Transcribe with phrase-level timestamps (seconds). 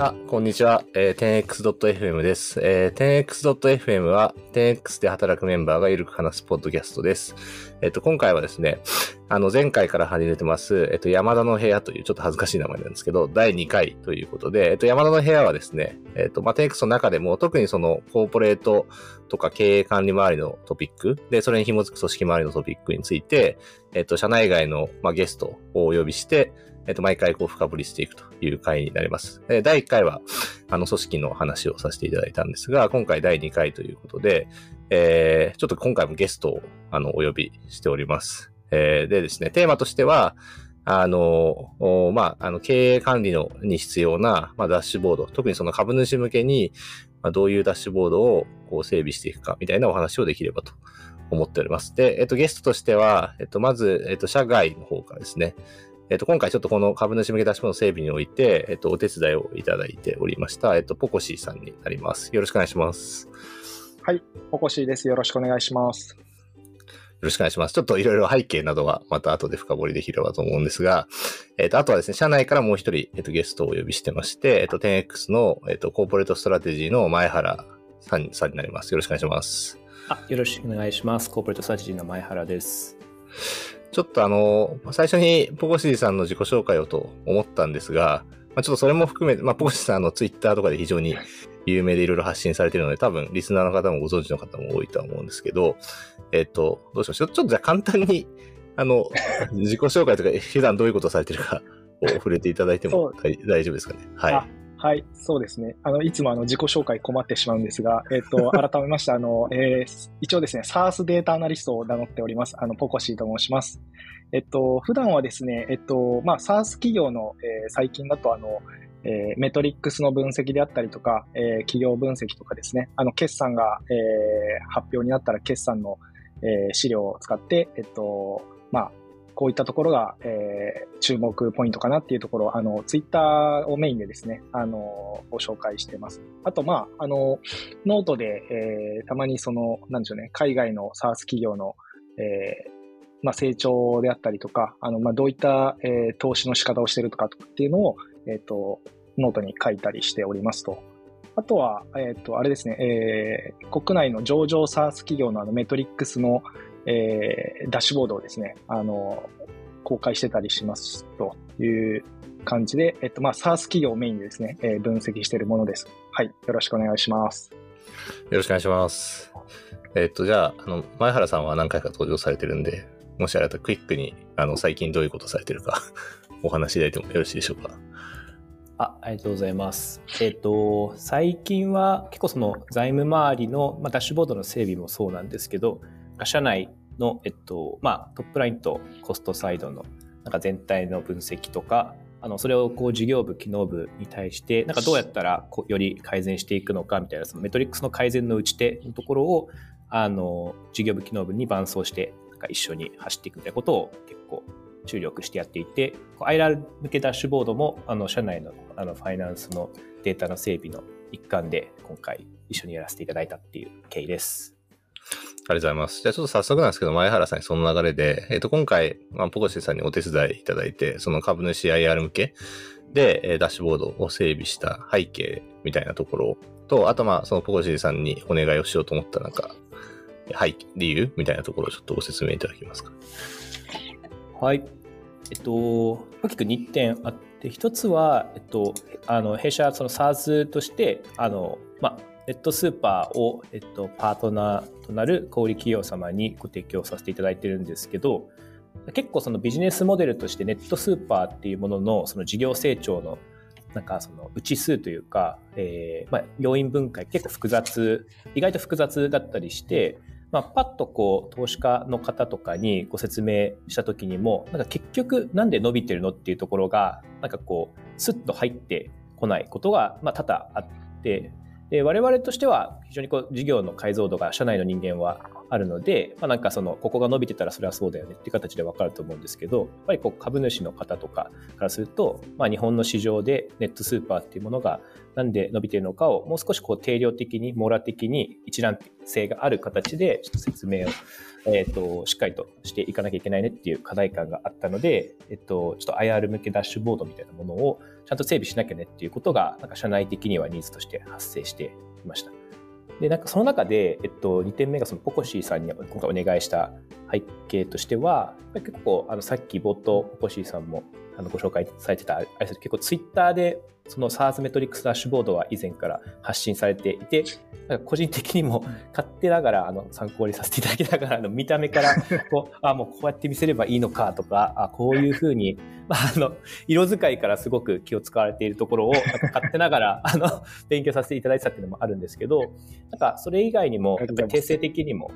[0.00, 0.84] あ、こんにちは。
[0.94, 2.60] えー、10x.fm です。
[2.62, 7.34] えー、10x.fm は 10x で働くメンバーがゆるく話すポッドキャストです。
[7.82, 8.78] えっ、と、今回はですね、
[9.28, 18.86] あの、前回から始めてます、えっ、と、山田の部屋というちょっと恥ずかしい名前なんですけど、第2回ということで、えっ、と、山田の部屋はですね、えっ、と、まあ、10x の中でも特にその、コーポレート
[19.28, 23.58] とか経営管理周りのトピック、で、それに紐づく組織周りのトピックについて、
[23.94, 26.52] えっ、と、社内外の、まあ、ゲストをお呼びして、
[26.88, 29.42] えっと、毎回こう深掘りしていくという回になります。
[29.48, 30.22] えー第1回は、
[30.70, 34.48] あの、組織の話をさせていただいたんですが、今回第2回ということで、
[34.88, 38.50] えーちょっと今回もゲストを、あの、お呼びしております。
[38.70, 40.34] えーでですね、テーマとしては、
[40.86, 41.74] あの、
[42.14, 46.72] まあ、あの、経営管理のに必要な、まあ、ダッシュボード、特にその株主向けに、
[47.22, 50.72] まあ、どういうダッシュボードをこう整備していくか、みたいなお話をできればと
[51.30, 51.94] 思っております。
[51.94, 55.54] で、えっと、ゲストとしては、えっと、まず、えっと、社外の方からですね、
[56.10, 62.30] えっと、今回ちょっとこの株主向けダッシュボードの整備において、えっと、お手伝いをいただいておりました、えっと、ポコシーさんになります。
[62.32, 63.28] よろしくお願いします。
[64.02, 65.06] はい、ポコシーです。
[65.06, 66.16] よろしくお願いします。
[66.16, 67.74] よろしくお願いします。
[67.74, 71.08] ちょっといろいろ背景などはまた後で深掘りできればと思うんですが、
[71.58, 77.66] えっ、と、あとはですね、社内からもう一人、えっ、と、ゲストをお呼びしてまして、えっ、と、10X の、えっ、と、コーポレートストラテジーの前原
[78.00, 78.92] さんさんになります。
[78.92, 79.78] よろしくお願いします。
[80.08, 81.28] あよろしくお願いします。
[81.28, 82.96] コーポレートストラテジーの前原です。
[83.90, 91.16] ちょっとあの、最初にポコシーさんの自己紹介をと思ったんですが、まあ、ちょっとそれも含めて、まあ、ポコシーさんのツイッターとかで非常に
[91.66, 95.76] 有名でいろいろ発信されているので、多分リスナーの方もご存知の方も多いとは思うんですけど、
[96.32, 97.28] えっ、と、どうしましょう？
[97.28, 98.26] ちょっとじゃあ簡単に、
[98.76, 99.08] あの、
[99.52, 101.62] 自己紹介とか、普段どういうことをされてるか
[102.02, 104.00] を触れていただいても大大丈夫ですかね？
[104.16, 104.57] はい。
[104.80, 105.76] あはい、そうですね。
[105.82, 112.54] あの、いつもあの、自己紹介困ってしまうんですが、えっ、と、 改めまして、あの、えー一応ですね、SARS データアナリストを名乗っております。
[112.58, 113.80] あの、ポコシーと申します。
[114.32, 118.60] えっと、普段はですね、えっと、まあ、SARS 企業の、えー最近だとあの、
[119.04, 125.98] えーメトリックスの分析であったりとか、えー企業分析とかですね、あの、決算が、えー発表になったら決算の、
[126.42, 128.92] えー資料を使って、えっと、まあ、
[129.38, 136.20] こういったところが、えー注目ポイントかなっていうところ、あの、ツイッターをメインでですね、あの、ご紹介してます。
[136.42, 137.38] あと、まあ、あの、
[137.86, 141.76] ノートで、えーたまにその、なんでしょうね、海外の SaaS 企業の、
[142.18, 142.70] えー
[143.22, 148.80] まあ、成長であったりとか、あの、まあ、どういった、えー投資の仕方をしてるとかとかっていうのを、えっ、と、
[149.18, 150.82] ノートに書いたりしておりますと。
[151.36, 156.42] あとは、えっ、と、あれですね、えー国内の上場 SARS 企業のあのメトリックスの、
[156.86, 159.28] えーダッシュボードをですね、あの、
[159.84, 162.04] 公開してたりしますという
[162.44, 165.86] 感じで、えっと、まあ、 SaaS 企業をメインでですね、えー分析しているものです。
[166.12, 166.26] はい。
[166.26, 167.50] よろしくお願いします。
[168.30, 169.32] よろしくお願いします。
[169.94, 172.86] えっと、じゃあ、あの、前原さんは何回か登場されてるんで、
[173.18, 175.82] もしあれだったらクイックに、あの、最近どういうことされてるか、
[176.42, 177.70] お話しいただいてもよろしいでしょうか。
[178.80, 180.00] あありがとうございます。
[180.20, 185.80] えっ、と、最近は結構その財務周りの、まあ、ダッシュボードの整備もそうなんですけど、
[186.26, 186.68] 社内
[186.98, 189.84] の、えっと、まあ、トップラインとコストサイドの、
[190.24, 199.48] なんか全体の分析とか、あの、それをこう事業部、機能部に対して、なんかどうやったらこうより改善していくのかみたいな、そのメトリックスの改善の打ち手のところを、
[199.88, 204.42] あの、事業部、機能部に伴走して、なんか一緒に走っていくみたいなことを結構
[204.86, 209.70] 注力してやっていて、IR 向けダッシュボードも、あの、社内のあのファイナンスの
[210.02, 214.57] データの整備の一環で、今回一緒にやらせていただいたっていう経緯です。
[215.48, 216.02] ありがとうございます。
[216.02, 222.34] じゃあちょっと早速なんですけど、前原さんにその流れで、えっ、と、今回、まあ、ポコシーさんにお手伝いいただいて、その株主 IR 向け
[222.92, 226.38] で、えーダッシュボードを整備した背景みたいなところ
[226.68, 229.54] と、あとまあ、そのポコシーさんにお願いをしようと思ったなんか、
[230.38, 232.92] 背景、理由みたいなところをちょっとご説明いただけますか？
[234.40, 234.62] はい。
[235.30, 235.98] えっと、大
[236.28, 238.74] きく2点あって、一つは、えっと、
[239.06, 248.28] あの、弊社、その SARS として、あの、まあ、ネットスーパーを、えっと、パートナーとなる小売企業様にご提供させていただいてるんですけど、
[248.92, 253.16] 結構そのビジネスモデルとしてネットスーパーっていうもののその事業成長の
[253.72, 259.98] なんかその内数というか、えーまあ、要因分解結構複雑意外と複雑だったりして、
[260.30, 270.66] まあ、パッとこう投資家の方とかにご説明した時にもなんか結局なんで伸びてるのっていうところがなんかこうスッと入ってこないことが、まあ、多々あっ
[271.02, 271.32] て
[271.70, 275.20] で我々としては非常にこう事業の解像度が社内の人間は
[275.50, 284.80] あるので、まあ、なんかその、ここが伸びてたらそれはそうだよねっていう形でわかると思うんですけど、やっぱりこう株主の方とかからすると、まあ、日本の市場でネットスーパーっていうものが
[285.14, 290.90] なんで伸びているのかをもう少しこう定量的に網羅的に一覧性がある形でちょっと説明を、
[291.46, 301.64] えっとしっかりとしていかなきゃいけないねっていう課題感があったので、えっと、ちょっと IR 向けダッシュボードみたいなものをちゃんと整備しなきゃねっていうことがなんか社内的にはニーズとして発生して
[302.02, 302.30] いました。
[303.02, 306.72] で、なんかその中で、えっと、2点目がそのポコシーさんに今回お願いした
[307.12, 310.84] 背景としては、結構、あの、さっき冒頭、ポコシーさんも
[311.18, 317.24] あのご紹介されてた、あれ結構ツイッターでその SARS メトリックスダッシュボードは以前から発信されていて、
[317.68, 321.94] なんか個人的にも勝手ながらあの参考にさせていただきながら、あの見た目から
[322.30, 326.36] こう、あ、もうこうやって見せればいいのかとか、あ、こういうふうに、まあ、あの、
[326.66, 332.40] 色使いからすごく気を使われているところを、なんか勝手ながら、 あの、勉強させていただいてたっていうのもあるんですけど、
[332.90, 335.10] なんかそれ以外にも、やっぱり定性的にも、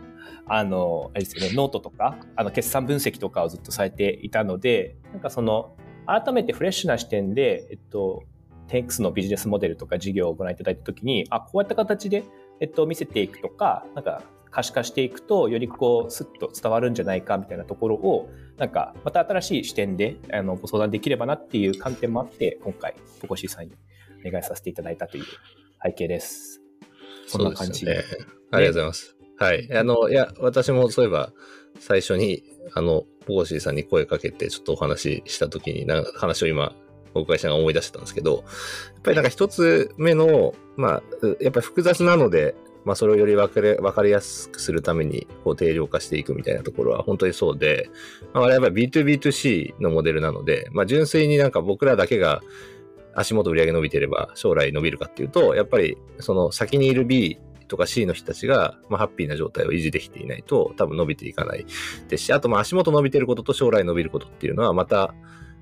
[0.46, 5.76] あの、あれですよね、ノートとか、あの、決算分析とかをずっとされていたので、なんかその、
[6.06, 8.24] 改めてフレッシュな視点で、えっと、
[8.68, 12.24] 10X のビジネスモデルとか事業をご覧いただいたときに、あ、こうやった形で、
[12.60, 18.28] えっと、見せていくとか、なんか、可視化していくと、よりこう、スッと伝わるんじゃないかみたいなところを、
[18.58, 23.72] なんか、また新しい視点で、あの、ご相談できればなっていう観点もあって、今回、ポコシさんに
[24.26, 25.24] お願いさせていただいたという
[25.82, 26.60] 背景です。
[27.26, 27.86] そんな感じ。
[27.86, 28.04] でね、
[28.50, 29.16] ありがとうございます。
[29.38, 29.72] はい。
[29.74, 31.32] あの、いや、私もそういえば、
[31.78, 32.44] 最初に、
[32.74, 36.74] あの、ポコシーさんに声かけて、ちょっとお話ししたときに、な話を今、
[37.14, 38.42] お伺いしなが思い出してたんですけど、やっ
[39.02, 41.02] ぱりなんか一つ目の、まあ、
[41.40, 42.54] やっぱり複雑なので、
[42.84, 47.88] まあ、それをより分かり分かりやすくするために、こう、定量化していくみたいなところは本当にそうで、
[48.32, 52.42] まあ、我々は B2B2C のモデルなので、まあ、純粋になんか僕らだけが
[53.14, 61.66] 足元売り上げ伸びてれば将来伸びるかっていうと、やっぱりその先にいる B とか C の人たちが、まあ、ハッピーな状態を維持できていないと多分伸びていかない
[62.08, 65.14] ですし、あとまあ足元伸びてることと将来伸びることっていうのはまた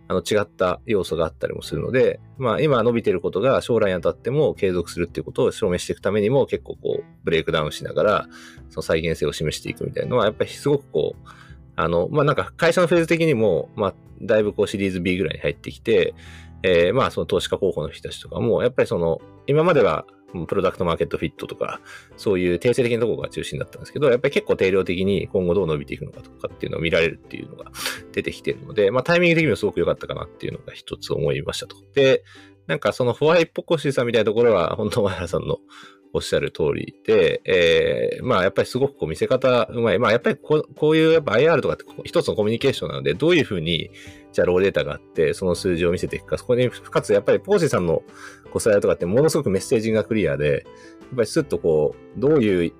[0.08, 8.26] あの違った要素があったりもするので、まあ今伸びてることが将来にあたっても継続するっていうことを証明していくためにも結構こうブレイクダウンしながら
[8.70, 11.28] その再現性を示していくみたいなのはやっぱりすごくこう
[11.76, 16.14] あの、まあなんか会社のフェーズ的にも、まあだいぶこうシリーズ B ぐらいに入ってきて、
[16.62, 20.04] えー、まあその投資家候補の人たちとかも、やっぱりその今までは
[20.46, 21.80] プロダクトマーケットフィットとか、
[22.16, 27.70] そういう定性的なところが中心だったんですけど、やっぱり結構定量的に今後どう伸びていくのかとかっていうのを見られるっていうのが
[28.12, 31.76] 出てきてるので、まあタイミング的にもすごく良かったかなっていうのが一つ思いましたと。
[31.94, 32.24] で、
[32.66, 35.58] なんかそのホワイポコシーさんみたいなところは、本当前原さんの
[36.12, 39.98] おっしゃる通りで、えー、まあやっぱりすごくこう見せ方うまい。
[39.98, 43.90] まあやっぱりこうこういうやっぱ IR とかって一つのコミュニケーションなので、どういうふうに、
[44.32, 48.02] じゃあローデータがあって、その数字を見せていくか、そこに、かつやっぱりポーシーさんの
[48.52, 52.72] ごスライドとかってものすごくメッセージがクリアで、やっぱりスッとこう、どういう、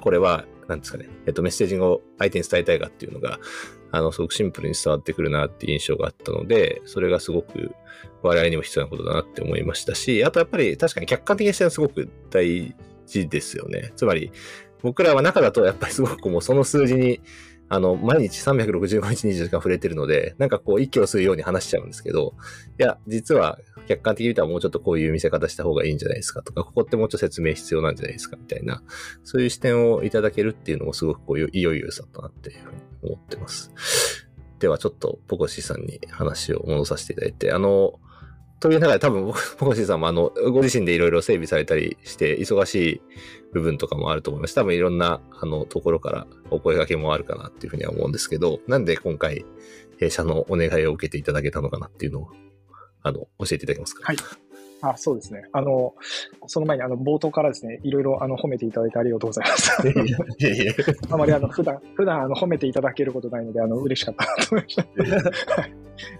[0.00, 3.38] これは、なんですかね、えっと、メッセージを相手に伝えたいかっていうのが、
[3.90, 7.72] あの、すごくシンプルに伝わってくるなっていう印象があったので、それがすごく
[8.22, 12.74] 我々にも必要なことだなって思いましたし、あとやっぱり確かに客観的な視点はすごく大
[13.06, 13.92] 事ですよね。
[13.96, 14.30] つまり、
[14.82, 17.20] 僕らは中だとやっぱりすごくもうその数字に、
[17.70, 22.34] あの、毎日365日20時間触れてるので、なんかこう息を吸うように話しちゃうんですけど、
[22.78, 23.58] いや、実は
[23.88, 28.82] 客観的に見たらもうちょっとこういう見せ方した方がいいんじゃないですかとか、ここってもうちょっと説明必要なんじゃないですかみたいな、
[29.24, 33.72] そういう視点をいただけるっていうのもすごくこういういよいよさだなっていうふうに思ってます。
[34.58, 38.00] ではちょっとポコシーさんに話を戻させていただいて、あの、
[38.60, 43.00] という中で多分、ポコシーさんもあの、ご自身でいろいろ整備されたりして、忙しい
[43.52, 44.54] 部分とかもあると思います。
[44.54, 49.44] 多分いろんな、あの、ところからお声掛けもあるかなっていうふうには思うんですけど、なんで今回、
[49.98, 52.30] 弊社のお願いを受けていただけたのかなっていうのを、
[53.08, 54.02] あの、教えていただけますか？
[54.04, 54.16] はい。
[54.80, 55.42] あ、そうですね。
[55.52, 55.94] あの、
[56.46, 59.72] その前に、あの、冒頭からですね、いろいろ、あの、褒めていただいてありがとうございます。
[61.10, 64.82] あまり、あの、普段、普段、あの、褒めていただけることないので、あの、嬉しかったなと思いました。
[65.62, 65.74] はい。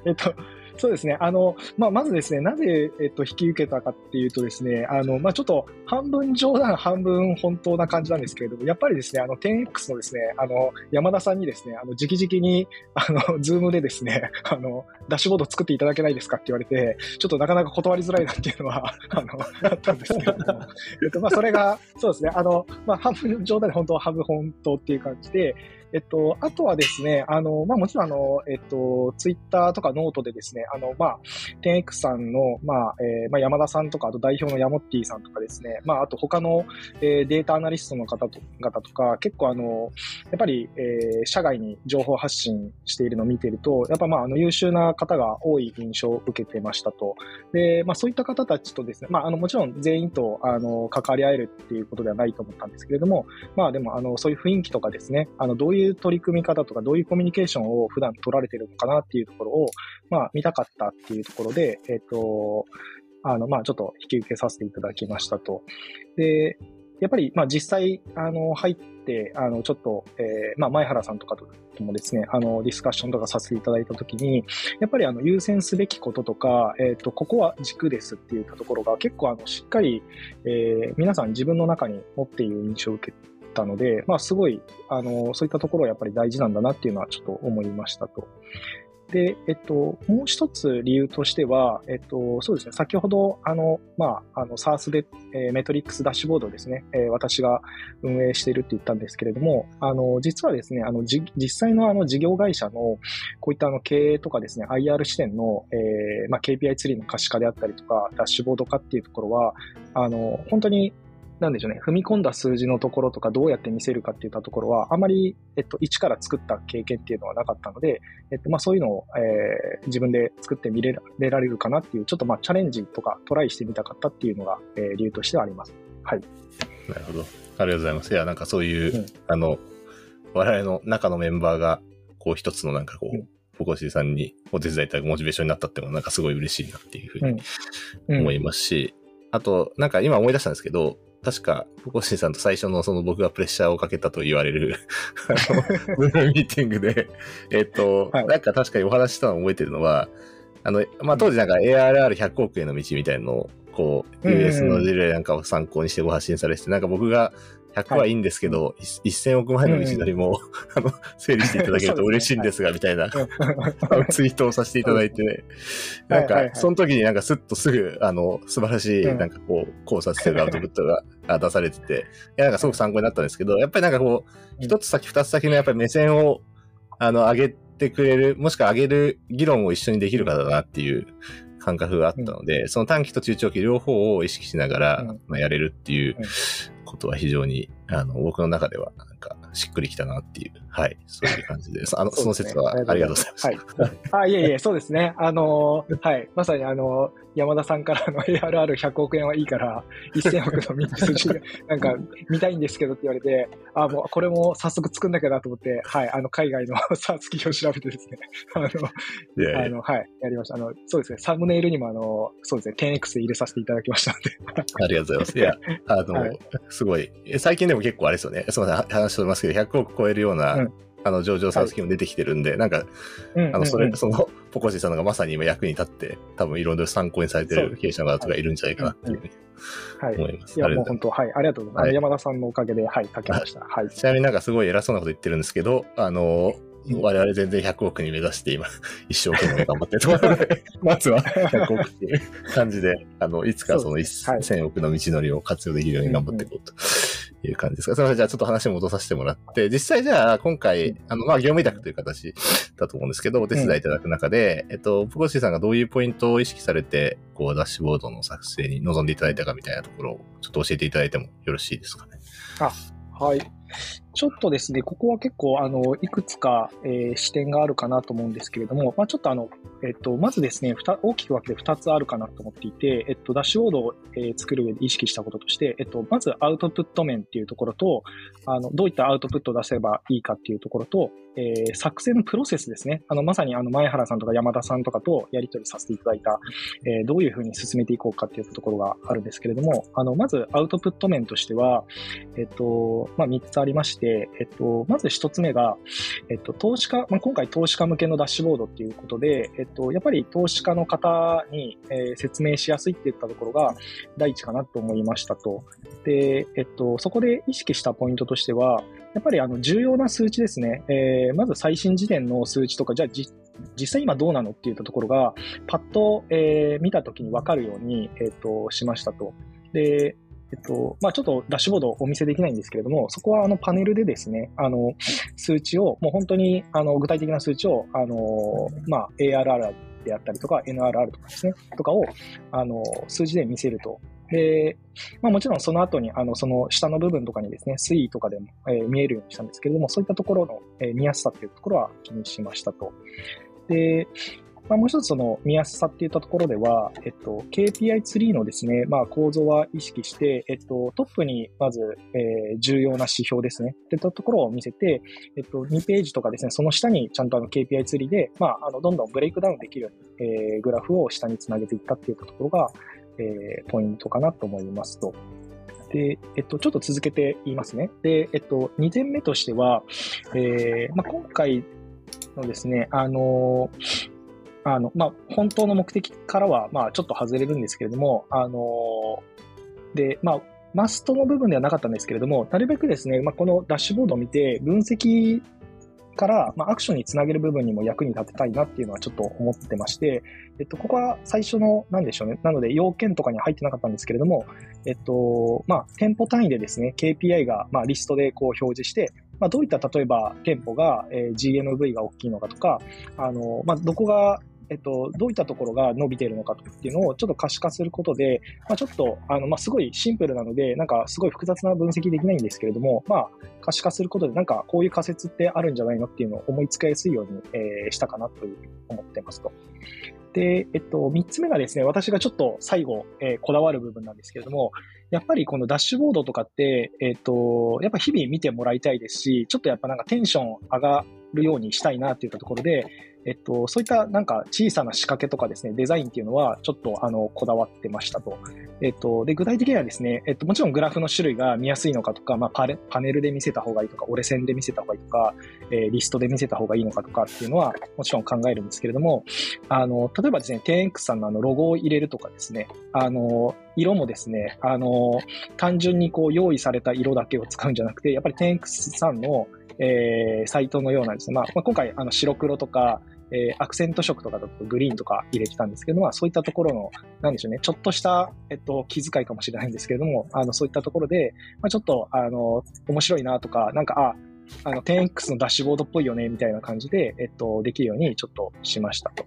[0.06, 0.34] えっと、
[0.78, 1.16] そうですね。
[1.20, 20.60] あの、まあ、まずですね、なぜ、えっと、引き受けたかっていうとですね、あの、まあ、ちょっと、半分冗談、半分本当な感じなんですけれども、やっぱりですね、あの、10X のですね、あの、山田さんにですね、あの、直々に、あの、ズームでですね、あの、ダッシュボード作っていただけないですかって言われて、ちょっとなかなか断りづらいなっていうのは、 あの、あったんですけれども、
[21.02, 25.54] えっと、まあ、それが、そうですね、あの、まあ、半分冗談で本当は半分本当っていう感じで、
[25.92, 31.18] えっと、あとはですね、あの、まあ、もちろん、あの、えっと、ツイッターとかノートでですね、あの、まあ、
[31.62, 36.64] 10X さんの、まあ、えー、まあ、山田さんとか、あと代表のヤモッティさんとかですね、まあ、あと他の、
[37.00, 39.90] えー、データアナリストの方と、方とか、結構あの、
[40.30, 47.16] やっぱり、えー、社外に情報発信しているのを見てると、やっぱまあ、あの、優秀な方が多い印象を受けてましたと。
[47.52, 53.26] で、まあ、そういった方たちとですね、まあ、あの、もちろん全員と、あの、関わり合えるっていうことではないと思ったんですけれども、
[53.56, 59.66] まあ、でも、あの、そういう雰囲気とかですね、あの、どういういう取り組み方とか、どういうコミュニケーションを普段取られてるのかなっていうところを、
[60.10, 62.64] まあ、見たかったっていうところで、えっ、ー、と、
[63.22, 65.62] あの、まあ、ちょっと引き受けさせていただきましたと。
[66.16, 66.58] で、
[67.00, 71.46] やっぱり、まあ、実際、あの、入って、あの、ちょっと、えー、まあ、前原さんとかと
[71.84, 74.44] もですね、あの、ディスカッションとかさせていただいたときに、
[74.80, 80.02] やっぱり、あの、優先すべきこととか、えっ、ー、と、ここは軸ですって言ったところが、結構、あの、しっかり、
[80.44, 83.16] えー、皆さん自分の中に持っている印象を受け
[83.58, 88.28] たので、まあ、すごい、あの、そういったところはやっぱり大事なんだなっていうのはちょっと思いましたと。
[89.10, 97.62] で、えっと、もう一つ理由としては、えっと、そうですね、先ほど、あの、まあ、あの、SARS で、えー、メトリックスダッシュボードですね、えー、私が
[98.02, 102.98] 運営しているって言ったんですけれども、あの、実はですね、あの、じ、実際のあの、事業会社の、こ
[103.46, 109.54] ういったあの、経営とかですね、IR 視点の、えー、まあ、KPI ツリーの可視化であったりとか、ダッシュボード化っていうところは、
[109.94, 110.92] あの、本当に
[111.40, 118.00] なんでしょうね、踏み込んだ数字のところとかどうやって見せるかっていったところは、あまり、えっと、一から作った経験っていうのはなかったので、
[118.32, 125.74] えっと、まあそういうのを、えー、自分で作ってみれられるかなっていう、ちょっとまあチャレンジとかトライしてみたかったっていうのが、えー、理由としてはあります。
[126.02, 126.20] はい。
[126.88, 127.20] なるほど。
[127.20, 127.26] あり
[127.58, 128.12] がとうございます。
[128.12, 129.58] いや、なんかそういう、うん、あの、
[130.34, 131.80] 我々の中のメンバーが、
[132.18, 133.28] こう一つのなんかこう、うん
[133.58, 137.32] ポコシーさんにお手伝いいたモチベーションになったっていうのはなんかすごい嬉しいなっていうふう
[138.12, 144.76] に思いますし、うんうん、あと、なんか今思い出したんですけど、確か、ポコシンさんと最初のその僕がプレッシャーをかけたと言われる
[145.28, 145.62] あの、
[145.96, 147.08] ムーミーティングで、
[147.50, 150.08] えっと、はい、なんか確かにお話したのを覚えてるのは、
[150.62, 157.32] あの、まあ、当時なんか ARR100 億円の道みたいなのを、こう、US の事例なんかを参考にしてご発信されてて、なんか僕が
[157.74, 160.40] 100はいいんですけど、はい、1000億枚の道のりも、
[160.74, 163.08] あの、整理していただけると嬉しいんですが、みたいな、
[164.10, 165.44] ツイートをさせていただいて、
[166.08, 176.40] なんか、その時になんかスッとすぐ、あの、素晴らしい、なんかこう、考察してるアウトプットが出されてて、いや、なんかすごく参考になったんですけど、やっぱりなんかこう、一つ先二つ先のやっぱり目線を、
[176.98, 181.06] あの、上げてくれる、もしくは上げる議論を一緒にできる方だなっていう
[181.58, 186.16] 感覚があったので、その短期と中長期両方を意識しながら、まあ、やれるっていう
[186.84, 191.98] ことは非常に、あの、僕の中では、なんか、しっくりきたなっていう、はい、そういう感じです。
[191.98, 193.46] あの、その説はありがとうございます。
[193.46, 193.58] はい。
[194.12, 195.14] あ、いえいえ、そうですね。
[195.18, 201.34] あの、はい、まさにあの、山田さんからの ARR100 億円はいいから、1000億の道筋が、
[201.68, 201.94] なんか、
[202.28, 208.18] 見たいんですけどって言われて、あ、もう、これも早速作んなきゃなと思って、はい、あの、海外の サース企業を調べてですね、
[208.54, 208.66] あの、
[209.64, 210.56] あの、はい、やりました。
[210.56, 214.30] あの、そうですね、サムネイルにもあの、そうですね、10X で入れさせていただきましたので。
[214.84, 215.38] ありがとうございます。
[215.38, 215.54] いや、
[215.86, 216.38] あの、はい、
[216.70, 220.72] すごい、最近でも結構あれですよね、すみません、話しておりますけど、100億超えるような、うん。
[221.04, 222.84] あの、上場サースキも出てきてるんで、はい、なんか、
[223.36, 229.30] あの、それ、その、ポコシさんがまさに今役に立って、多分いろいろ参考にされてる経営者の方がいるんじゃないかなっていうふうに
[230.16, 230.60] 思います。
[230.60, 230.70] はい。
[230.70, 231.94] いや、もう本当、はい、ありがとうございます。
[231.94, 233.60] 山田さんのおかげで、はい、書けました。
[233.60, 233.90] はい。
[233.90, 236.54] ちなみになんかすごい偉そうなこと言ってるんですけど、あの、
[236.96, 238.66] 我々全然100億に目指して今、
[239.08, 241.20] 一生懸命頑張ってるところで、 まずは。
[241.20, 242.20] 100億っていう
[242.54, 246.72] 感じで、あの、いつかその1000億の道のりを活用できるように頑張っていこうと
[247.42, 247.94] いう感じですか？
[247.94, 248.16] すみません。
[248.16, 252.34] じゃあちょっと話戻させてもらって、実際じゃあ今回、あの、まあ、業務委託という形
[252.76, 262.18] だと思うんですけど、お手伝いいただく中で、うん、えっと、プコシーさんがどういうポイントを意識されて、こう、ダッシュボードの作成に臨んでいただいたかみたいなところを、ちょっと教えていただいてもよろしいですかね？
[262.58, 262.72] あ、
[263.24, 263.40] はい。
[264.14, 269.48] ちょっとですね、ここは結構、あの、いくつか、えー、視点があるかなと思うんですけれども、まあ、ちょっとあの、
[269.82, 273.94] えっと、まずですね、大きく分けて2つあるかなと思っていて、えっと、ダッシュボードを、
[274.36, 278.02] 作る上で意識したこととして、えっと、まずアウトプット面っていうところと、
[278.46, 283.02] あの、どういったアウトプットを出せばいいかっていうところと、えー、作成のプロセスですね。
[283.06, 286.40] あの、まさにあの、前原さんとか山田さんとかとやり取りさせていただいた、
[286.84, 291.84] えー、どういうふうに進めていこうかっていうところがあるんですけれども、あの、まずアウトプット面としては、
[292.36, 295.76] えっと、まあ、3つありまして、えっと、まず1つ目が、
[296.28, 303.76] えっと、投資家、まあ、今回投資家向けのダッシュボードっていうことで、えっと、やっぱり投資家の方に、えー、説明しやすいっていったところが
[304.16, 305.62] 第一かなと思いましたと。
[306.04, 308.82] で、えっと、そこで意識したポイントとしては、
[309.14, 310.82] やっぱりあの重要な数値ですね。
[310.88, 313.08] えー、まず最新時点の数値とか、じゃあ
[313.76, 315.34] 実際今どうなのっていったところが、
[315.66, 319.32] パッと、えー、見たときにわかるように、え、ー、と、しましたと。
[319.72, 320.16] で、
[320.50, 324.94] えっと、まあちょっとダッシュボードをお見せできないんですけれども、そこはあのパネルでですね、あの、
[325.36, 329.74] 数値を、もう本当にあの具体的な数値を、あの、まあ ARR
[330.04, 332.04] であったりとか NRR とかですね、とかを、
[332.50, 334.00] あの、数字で見せると。
[334.30, 334.76] で、
[335.22, 342.92] まあもちろんその後に、あの、その下の部分とかにですね、推移とかでも、えー、見えるようにしたんですけれども、そういったところの、えー、見やすさっていうところは気にしましたと。
[343.68, 344.06] で、
[344.68, 351.80] まあ、もう一つその見やすさっていったところでは、えっと、KPI ツリーのですね、まあ、構造は意識して、えっと、トップにまず、
[352.14, 353.74] えー、重要な指標ですね。
[353.86, 355.00] っていったところを見せて、
[355.36, 362.70] えっと、2ページとかですね、その下にちゃんとあの KPI ツリーで、まあ、あの、どんどんブレイクダウンできるように、えー、グラフを下につなげていったっていったところが、
[363.18, 365.14] えー、ポイントかなと思いますと。
[365.90, 367.90] で、えっと、ちょっと続けて言いますね。
[368.02, 369.82] で、えっと、2点目としては、
[370.34, 371.64] えー、まあ、今回
[372.36, 373.70] のですね、あの
[374.64, 379.22] あの、まあ、本当の目的からは、まあ、ちょっと外れるんですけれども、あの
[379.94, 380.40] で、まあ、
[380.74, 385.40] マストの部分ではなかったんですけれども、なるべくですね、まあ、このダッシュボードを見て、分析
[386.18, 390.22] から、まあ、アクションにつなげる部分にも役に立てたいなっていうのはちょっと思ってまして、
[390.58, 392.38] えっと、ここは最初の、なんでしょうね。
[392.42, 394.44] なので、要件とかには入ってなかったんですけれども、
[394.84, 402.80] えっと、まあ、店舗単位でですね、KPI が、まあ、リストでこう表示して、まあ、どういった、例えば、店舗が、えー、GMV が大きいのかとか、
[403.16, 413.28] あの、まあ、どこがえっと、どういったところが伸びているのかっていうのをちょっと可視化することで、まあ、ちょっと、あの、まあ、すごいシンプルなので、なんかすごい複雑な分析できないんですけれども、まあ、
[413.60, 419.52] 可視化することで、なんかこういう仮説ってあるんじゃないのっていうのを思いつきやすいように、えー、したかなといううに思ってますと。
[420.32, 424.72] で、えっと、三つ目がですね、私がちょっと最後、えー、こだわる部分なんですけれども、
[425.10, 432.86] やっぱりこのダッシュボードとかって、えっと、やっぱ日々見てもらいたいですし、ちょっとやっぱなんかテンション上がるようにしたいなっていったところで、
[433.28, 438.38] えっと、そういったなんか小さな仕掛けとかですね、デザインっていうのはちょっとあの、こだわってましたと。
[438.80, 445.34] えっと、で、具体的にはですね、えっと、もちろんグラフの種類が見やすいのかとか、まあ、パレパネルで見せた方がいいとか、折れ線で見せた方がいいとか、
[445.70, 449.24] えー、リストで見せた方がいいのかとかっていうのは、もちろん考えるんですけれども、
[449.68, 455.20] あの、例えばですね、10X さんのあの、ロゴを入れるとかですね、あの、色もですね、あの、
[455.56, 458.66] 単純にこう用意された色だけを使うんじゃなくて、やっぱり 10X
[458.98, 474.14] さんの、えー、サイトのようなですね、まあ、ま、今回、あの、白黒とか、えー、アクセント色とかだとグリーンとか入れてたんですけどまあ、そういったところの、なんでしょうね、ちょっとした、えっと、気遣いかもしれないんですけれども、あの、そういったところで、まあ、ちょっと、あの、面白いなとか、なんか、
[474.64, 479.24] あ、あの、10X のダッシュボードっぽいよね、みたいな感じで、えっと、できるようにちょっとしましたと。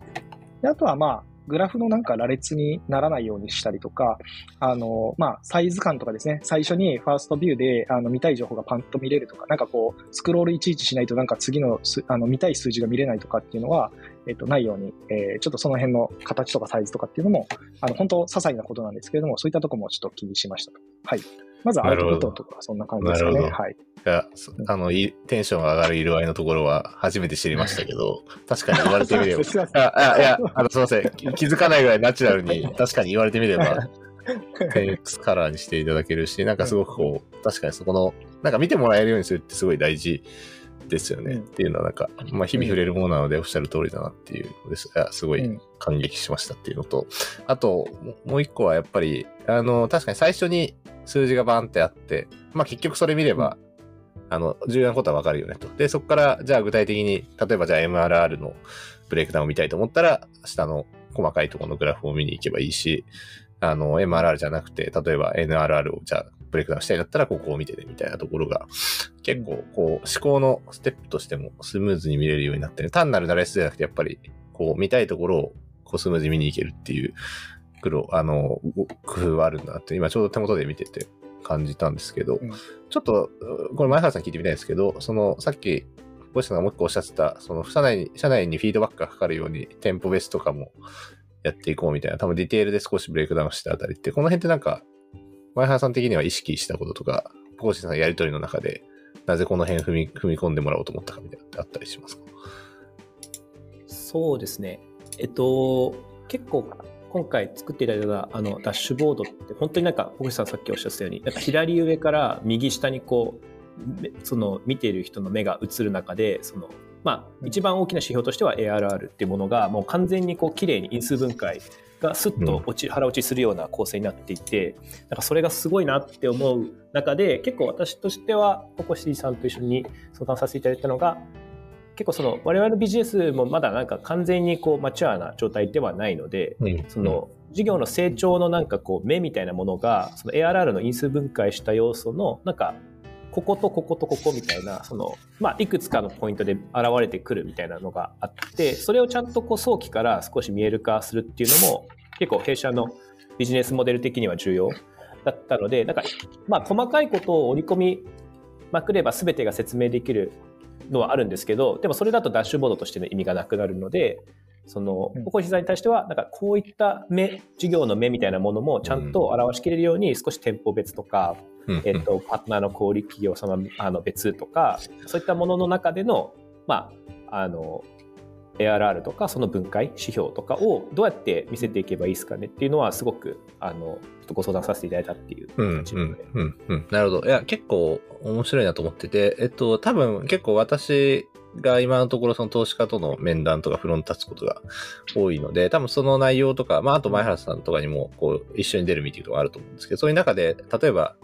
[0.62, 4.18] であとは、まあ、グラフのなんか羅列にならないようにしたりとか、
[4.60, 13.92] あの、まあ、サイズ感とかですね、最初にファーストビューで、あの、見たい情報がパンと見れるとか、なんかこう、スクロールいちいちしないとなんか次のあの、見たい数字が見れないとかっていうのは、
[14.28, 17.48] えっと、ないように、えー、ちょっとその辺の形とかサイズとかっていうのも、
[17.82, 20.80] あの、本当些細なことなんですけれども、そういったとこもちょっと気にしましたと。
[21.06, 21.51] はい。
[21.64, 23.40] まずアウトプットとか、そんな感じですかね。
[23.50, 23.76] はい。
[24.06, 24.26] いや、
[24.68, 24.90] あの、
[25.28, 29.44] テンションが上がる色合いのところは初めて知りましたけど、 確かに言われてみれば。
[29.74, 31.12] あ、いや、あの、すいません。
[31.36, 33.90] 気づかないぐらいナチュラルに、 確かに言われてみれば、
[34.74, 40.24] 10X カラーにしていただけるし、なんかすごくこう、確かにそこの、なんか見てもらえるようにするってすごい大事
[40.88, 41.36] ですよね。
[41.36, 44.90] うん、っていうのはなんか、まあ日々触れるものなのでおっしゃる通りだなっていうのです。
[45.12, 47.06] すごい感激しましたっていうのと、
[47.46, 47.88] あと、
[48.26, 50.76] もう一個はやっぱり、あの、確かに最初に
[51.06, 53.58] 数字がバンってあって、まあ結局それ見れば、
[54.30, 55.68] あの、重要なことはわかるよねと。
[55.78, 58.54] で、そこから、じゃあ具体的に、例えばじゃあ MRR の
[59.10, 63.06] ブレイクダウンを見たいと思ったら、下の細かいところのグラフを見に行けばいいし、
[63.60, 68.68] あの、MRR じゃなくて、例えば NRR をじゃあブレイクダウンしたいだったら、ここを見てね、みたいなところが、
[69.24, 74.20] 結構、こう、思考のステップとしてもスムーズに見れるようになってね、単なる羅列じゃなくて、やっぱり、
[74.54, 75.54] こう、見たいところを、
[75.86, 77.14] こう、スムーズに見に行けるっていう、
[77.82, 78.62] 黒、あの、
[79.06, 81.08] 工夫はあるんだなって、今ちょうど手元で見てて
[81.44, 83.30] 感じたんですけど、うん、ちょっと、
[83.76, 85.86] これ前原さん聞いてみたいんですけど、その、さっき、
[86.34, 90.72] ポコシーさんがもう一個おっしゃってた、その、社内に、社内にフィードバックがかかるように、店舗ベースとかも
[91.44, 94.84] やっていこうみたいな、多分ディテールで少しブレイクダウンしてあたりって、この辺ってなんか、
[95.56, 98.84] 前原さん的には意識したこととか、ポコシさんのやりとりの中で、
[99.26, 102.24] なぜこの辺踏み踏み込んでもらおうと思ったかみたいなってあったりしますか？
[103.88, 104.80] そうですね。
[105.20, 105.94] えっと、
[106.28, 106.64] 結構
[107.12, 116.70] 今回作っていただいたあのダッシュボードって本当になんか、小口さんさっきおっしゃったように、なんか左上から右下にこう、その見ている人の目が映る中で、その、
[117.04, 121.60] まあ、一番大きな指標としては ARR っていうものがもう完全にこう綺麗に因数分解
[122.00, 124.76] がスッと落ち、腹落ちするような構成になっていて、
[125.10, 131.18] なんかそれがすごいなって思う中で、結構私としては、ココシーさんと一緒に相談させていただいたのが、
[131.96, 136.86] 結構その我々のビジネスもまだなんか完全にこうマチュアな状態ではないので、うん。
[136.88, 142.76] その事業の成長のなんかこう目みたいなものがその ARR の因数分解した要素のなんか
[143.32, 146.64] こことこことここみたいなその、まあ、いくつかのポイントで現
[147.00, 151.88] れてくるみたいなのがあってそれをちゃんとこう早期から少し見える化するっていうのも
[152.20, 152.88] 結構弊社の
[153.38, 154.70] ビジネスモデル的には重要
[155.24, 156.04] だったのでなんか、
[156.48, 158.00] まあ、細かいことを織り込み
[158.72, 160.32] まくれば全てが説明できる
[160.92, 164.20] のはあるんですけどでもそれだとダッシュボードとしての意味がなくなるので
[164.66, 165.24] そのうん。
[165.24, 171.36] ポコシさんに対してはなんかこういった目事業の目みたいなものもちゃんと表しきれるように少し店舗別とか、
[171.68, 171.82] うん。
[171.86, 176.34] えっと、パートナーの小売企業様あの別とかそういったものの中での,、
[176.68, 176.92] ま
[177.30, 177.84] あ、あの
[178.62, 186.88] ARR とかその分解指標とかをどうやって見せていけばいいですかねっていうのはすごくあのちょっとご相談させていただいたっていううん、うん、うん、うん。
[186.92, 187.28] なるほど。
[187.28, 191.28] いや、結構面白いなと思ってて、えっと、多分結構私
[191.60, 194.62] が今のところその投資家との面談とかフロント立つことが
[195.16, 201.16] 多いので、多分その内容とか、まあ、あと前原さんとかにも、こう、一緒に出るミーティングとかあると思うんですけど、そういう中で、例えば、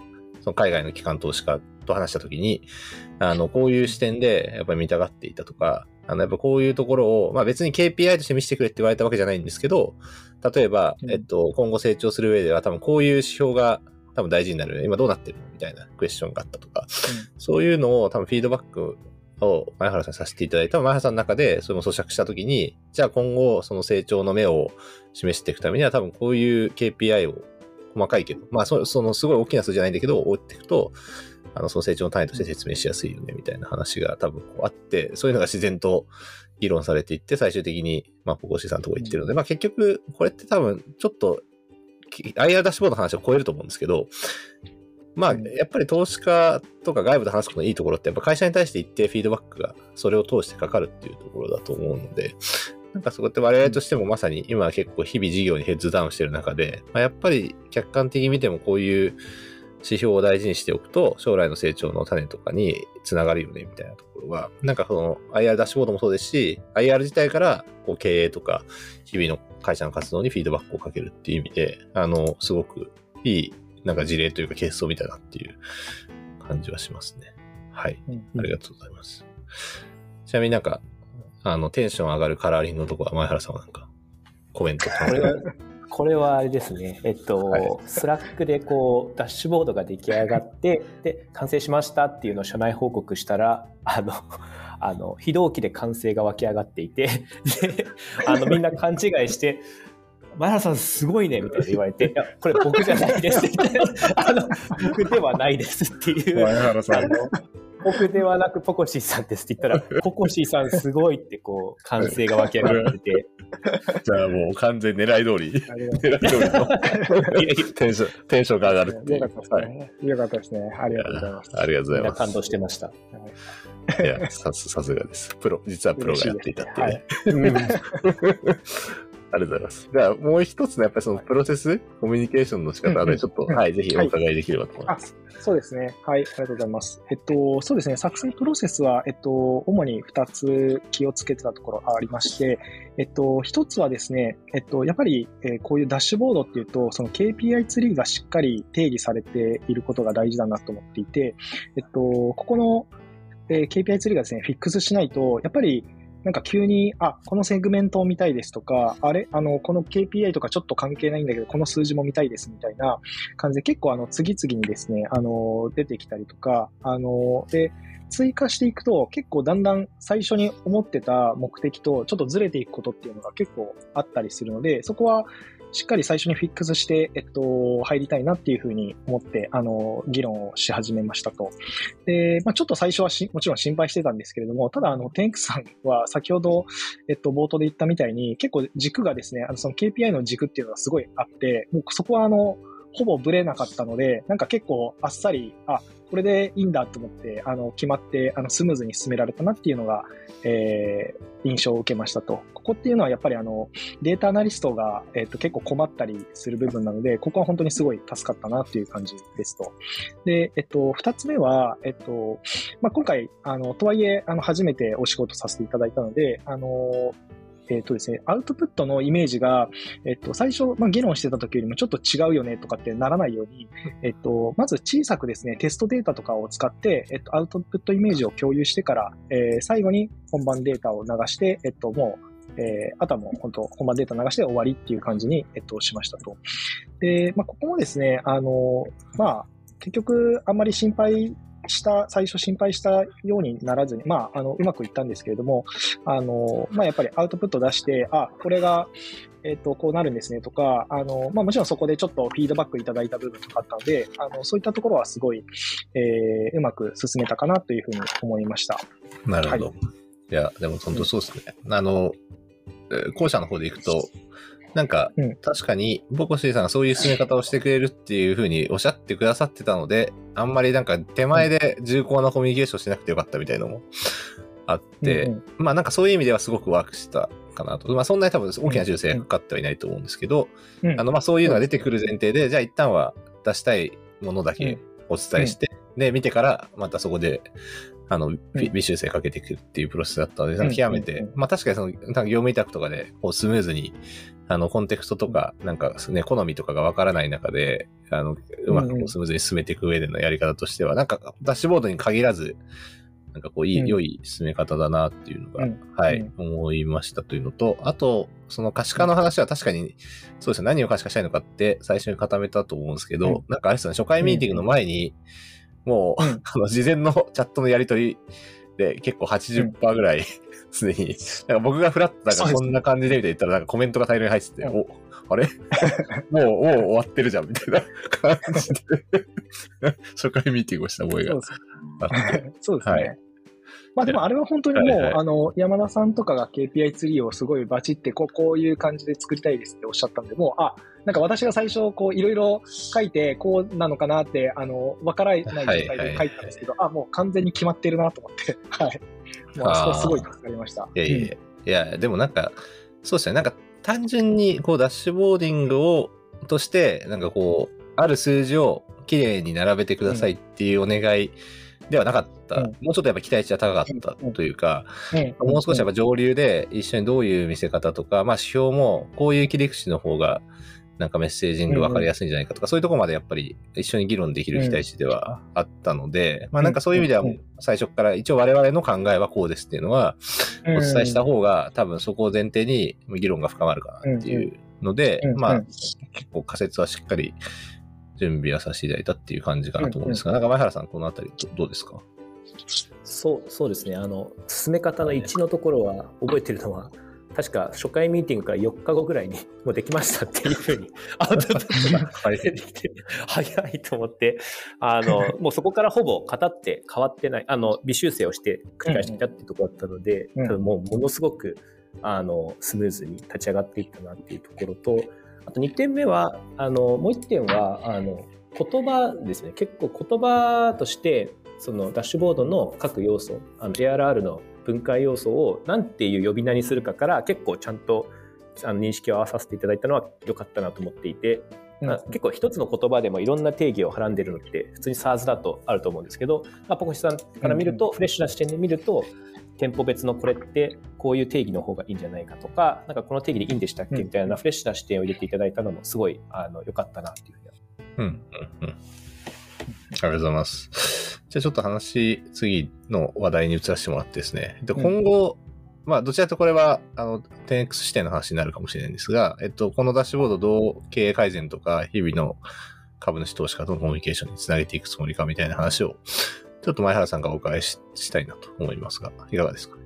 [0.41, 2.63] その海外の機関投資家と話したときに、
[3.19, 9.95] あの、こういう視点でやっぱり見たがっていたとか、あの、やっぱこういうところを、まあ別に KPI として見せてくれって言われたわけじゃないんですけど、
[10.53, 11.11] 例えば、うん。
[11.11, 13.81] えっと、今後成長する上では多分こういう指標が
[14.15, 14.83] 多分大事になる。
[14.83, 15.37] 今どうなってる？
[15.37, 16.87] のみたいなクエスチョンがあったとか、
[17.37, 18.97] そういうのを多分フィードバック
[19.41, 24.71] を前原さんにさせていただいた前原さんの中でそれも咀嚼したときに、じゃあ今後その成長の目を
[25.13, 27.43] 示していくためには多分こういう KPI を
[27.93, 30.93] 細かいけど、まあそそのすごい大きな数じゃないんだけど、追っていくと、
[31.57, 36.05] あの、その成長の単位として説明しやすいよね、みたいな話が多分こうあって、そういうのが自然と
[36.59, 41.41] 議論されていって、最終的に、まあ、ポコシーさんのところ行ってるので、まあ結局、これって多分、ちょっと、
[42.09, 44.07] き IR ダッシュボードの話を超えると思うんですけど、
[45.15, 45.43] まあ、うん。
[45.43, 52.35] やっぱり投資家とか外部で話すことのいいところって、やっぱ会社に対して一定フィードバックが、それを通してかかるっていうところだと思うので、
[52.93, 59.17] なんかそこって我々としてもまさに今は結構日々事業にヘッズダウンしてる中で、まあ、やっぱり客観的に見てもこういう
[59.77, 68.63] 指標を大事にしておくと、将来の成長の種とかにつながるよね、みたいなところは、なんかその IR ダッシュボードもそうですし、IR 自体からこう経営とか
[69.05, 72.91] 日々の会社の活動にフィードバックをかけるっていう意味で、あの、すごく
[73.23, 75.57] いいなんか事例というかケースを見たなっていう
[76.45, 77.33] 感じはしますね。
[77.71, 78.01] はい。
[78.07, 79.25] うんありがとうございます。
[80.25, 80.81] ちなみになんか、
[81.43, 83.87] あの、テンション上がるカラーリングのとこは前原さんはなんか、
[84.51, 85.35] コメントこれは、
[85.89, 87.77] これはあれですね、えっと、はい。
[87.85, 94.13] スラックでこう、ダッシュボードが出来上がって、 で、完成しましたっていうのを社内報告したら、 あの、
[94.79, 97.07] あの、非同期で歓声が湧き上がっていて、
[97.61, 97.85] で、
[98.25, 99.59] あの、みんな勘違いして、
[100.37, 103.79] 前原さんすごいねみたいな言われて、いや、これ僕じゃないですって言って、
[104.15, 104.47] あの、
[104.89, 106.45] 僕ではないですっていう。
[106.45, 106.83] 原あの
[107.87, 113.27] 僕ではなくポコシーさんですって言ったら、 ポコシーさんすごいってこう、歓声が湧き上がってて、
[114.03, 119.19] じゃあもう完全狙い通り、狙い通りの テンション、テンションが上がるっていう。
[119.19, 120.17] うよかったですはい。
[120.17, 120.71] かったですね。
[120.77, 121.51] ありがとうございます。
[121.55, 122.17] ありがとうございます。
[122.17, 122.91] 感動してました。
[124.03, 125.33] いや、さすさすがです。
[125.37, 127.67] プロ、実はプロがやっていたっていうね。
[129.31, 129.89] うんありがとうございます。
[129.91, 135.15] じゃあ、もう一つのやっぱりそのプロセス、コミュニケーションの仕方でちょっと、うんはい、ぜひお伺いできればと思います。
[135.39, 135.93] そうですね。
[136.05, 137.03] はい、ありがとうございます。
[137.11, 137.97] えっと、そうですね。
[137.97, 142.59] 作成プロセスは、えっと、主に2つ気をつけてたところがありまして、
[142.97, 151.35] えっと、1つはですね、えっと、やっぱり、えーこういうダッシュボードっていうと、その KPI ツリーがしっかり定義されていることが大事だなと思っていて、
[151.75, 152.87] えっと、ここの、
[153.49, 155.85] えー KPI ツリーがですね、フィックスしないと、やっぱり、
[156.23, 162.99] なんか急に、あ、このセグメントを見たいですとか、あれ、あの、この KPI とかちょっと関係ないんだけど、この数字も見たいですみたいな
[163.37, 167.71] 感じで、結構あの、次々にですね、あの、出てきたりとか、あの、で、
[168.09, 175.25] 追加していくと、結構だんだん最初に思ってた目的とちょっとずれていくことっていうのが結構あったりするので、そこは
[175.71, 181.51] しっかり最初にフィックスして、えっと、入りたいなっていうふうに思って、あの、議論をし始めましたと。
[182.05, 186.65] で、まあ、ちょっと最初はしもちろん心配してたんですけれども、ただ、あの、テンクさんは先ほど、
[187.07, 192.57] えっと、冒頭で言ったみたいに、結構軸がですね、あの、その KPI の軸っていうのはすごいあって、もうそこはあの、
[192.93, 200.05] ほぼブレなかったので、なんか結構あっさり、あ、これでいいんだと思って、あの、決まって、あの、スムーズに進められたなっていうのが、
[200.43, 202.41] えー、印象を受けましたと。
[202.53, 203.69] ここっていうのはやっぱりあの、
[204.01, 209.73] データアナリストが、えっと、結構困ったりする部分なので、ここは本当にすごい助かったなっていう感じですと。
[210.25, 212.39] で、えっと、二つ目は、えっと、
[212.81, 217.13] まあ、今回、あの、とはいえ、あの、初めてお仕事させていただいたので、あの、
[217.69, 219.69] えっ、とですね、アウトプットのイメージが、
[220.05, 223.67] えっ、と、最初、まあ、議論してた時よりもちょっと違うよねとかってならないように、
[224.03, 232.27] えっ、と、まず小さくですね、テストデータとかを使って、えっ、と、アウトプットイメージを共有してから、えー、最後に本番データを流して、えっ、と、もう、
[232.61, 236.37] えー、あとはもう本当、本番データ流して終わりっていう感じに、えっと、しましたと。
[236.99, 238.85] で、まあ、ここもですね、あの、
[239.17, 239.45] まあ、
[239.79, 241.35] 結局、あんまり心配
[241.67, 245.65] した、最初心配したようにならずに、まあ、あの、うまくいったんですけれども、
[246.05, 248.87] あの、まあ、やっぱりアウトプット出して、あ、これが、
[249.43, 255.43] えっ、と、こうなるんですねとか、あの、まあ、もちろんそこでちょっとフィードバックいただいた部分とかあったので、あの、そういったところはすごい、
[255.93, 258.77] えー、うまく進めたかなというふうに思いました。
[259.25, 259.65] なるほど。
[259.67, 259.75] はい、
[260.31, 261.55] いや、でも本当そうですね。
[261.65, 262.11] うん、あの、
[263.15, 264.09] 校舎の方で行くと、
[264.77, 273.81] なんか、うん、確かに、ボコシーさんがそういう進め方をしてくれるっていうふうにおっしゃってくださってたので、あんまりなんか手前で重厚なコミュニケーションしなくてよかったみたいなのも
[274.67, 277.91] あって、うんうん、まあなんかそういう意味ではすごくワークしたかなと。
[277.91, 280.47] まあそんなに多分大きな重性がかかってはいないと思うんですけど、
[280.83, 284.77] うん、あのまあそういうのが出てくる前提で、じゃあ一旦は出したいものだけ
[285.09, 287.41] お伝えして、で、見てからまたそこで
[288.09, 293.93] あの、微修正かけていくっていうプロセスだったので、極めて、まあ確かにその、なんか業務委託とかで、こうスムーズに、
[294.47, 302.55] あの、コンテクストとか、なんかね、好みとかがわからない中で、あの、うまくスムーズに進めていく上でのやり方としては、なんか、ダッシュボードに限らず、
[303.33, 305.67] なんかこう、いい、良い進め方だなっていうのが、
[305.97, 309.95] はい、思いましたというのと、あと、その可視化の話は確かに、
[310.39, 315.13] そうですね、何を可視化したいのかって最初に固めたと思うんですけど、なんかあれですよね、初回ミーティングの前に、
[315.87, 318.17] もう、 あの、事前の チャットのやりとり
[318.77, 320.23] で結構80%ぐらい、
[320.69, 321.15] すでに、
[321.47, 324.85] なんか僕がフラットなんかこんな感じでみたいな言ったらなんかコメントが大量に入ってて、お、
[325.29, 325.47] あれ？
[326.29, 329.25] もう、もう終わってるじゃんみたいな感じで。
[330.11, 331.39] 初回ミーティングをした覚えが
[332.61, 332.93] そうですね。
[332.93, 333.26] はい
[333.97, 349.01] まあでもあれは本当にもう、はいはい、あの、山田さんとかが KPI ツリーをすごいバチってこう、こういう感じで作りたいですっておっしゃったんで、もう、あ、なんか私が最初、こう、いろいろ書いて、こうなのかなって、あの、わからない状態で書いたんですけど、はいはい、あ、もう完全に決まってるなと思って、はい。
[349.57, 350.87] もうあそこすごい助かりました。
[350.93, 351.21] いやいやい
[351.65, 352.51] や、いや、でもなんか、
[353.01, 356.11] そうですね、なんか単純に、こう、ダッシュボーディングを、
[356.47, 361.31] として、なんかこう、ある数字をきれいに並べてくださいっていうお願い、うん
[361.89, 362.55] ではなかった。
[362.55, 364.85] うん、もうちょっとやっぱ期待値は高かったというか、
[365.39, 370.41] うん、もう少しやっぱ上流で一緒にどういう見せ方とか、まあ指標もこういう切り口の方が
[370.97, 377.23] なんかメッセージング分かりやすいんじゃないかとか、そういうところまでやっぱり一緒に議論できる期待値ではあったので、まあなんかそういう意味では
[377.59, 380.15] 最初から一応我々の考えはこうですっていうのは
[380.65, 385.61] お伝えした方が多分そこを前提に議論が深まるかなっていうので、まあ
[386.13, 387.33] 結構仮説はしっかり
[388.17, 392.01] 準備はさせていただいたっていう感じかなと思うんですが、うんうん、なんか前原さん、このあたりどうですか？
[393.03, 393.95] そう、そうですね。
[393.95, 396.91] あの、進め方の1のところは覚えてるのは、
[397.35, 402.91] 確か初回ミーティングから4日後ぐらいにもうできましたっていうふうにアウトプットが出てきて、
[403.27, 404.39] 早いと思って、
[404.79, 411.57] あの、もうそこからほぼ型って変わってない、あの、微修正をして繰り返していたっていうところだったので、多分もうものすごく、
[412.01, 415.03] あの、スムーズに立ち上がっていったなっていうところと、
[415.47, 418.25] あと2点目は、あの、もう1点は、あの、
[418.57, 419.53] 言葉ですね。
[419.53, 428.11] 結構言葉として、そのダッシュボードの各要素、あの ARR の分解要素を何ていう呼び名にするかから結構ちゃんと
[428.63, 431.41] あの認識を合わさせていただいたのは良かったなと思っていて、
[431.81, 439.05] うん、結構一つの言葉でもいろんな定義をはらんでるのって普通に SARS だとあると思うんですけど、まあ、ポコシさんから見ると、フレッシュな視点で見ると
[439.57, 447.47] 店舗別のこれってこういう定義の方がいいんじゃないかとか、なんかこの定義でいいんでしたっけみたいなフレッシュな視点を入れていただいたのもすごいあの良かったなっていうふうに
[447.97, 448.05] うん、
[448.61, 448.69] うん、うん。
[448.69, 448.73] あ
[449.93, 451.21] りがとうございます。
[451.29, 454.59] じゃあちょっと話、次の話題に移らせてもらってですね。
[454.63, 455.37] で今後、
[455.85, 462.37] うん、まあ、どちらとこれは、あの、10X 視点の話になるかもしれないんですが、えっと、このダッシュボードどう経営改善とか、日々の
[462.99, 465.97] 株主投資家とのコミュニケーションにつなげていくつもりかみたいな話を
[466.67, 467.79] ちょっと前原さんがお伺いし
[468.11, 469.77] たいなと思いますが、いかがですか？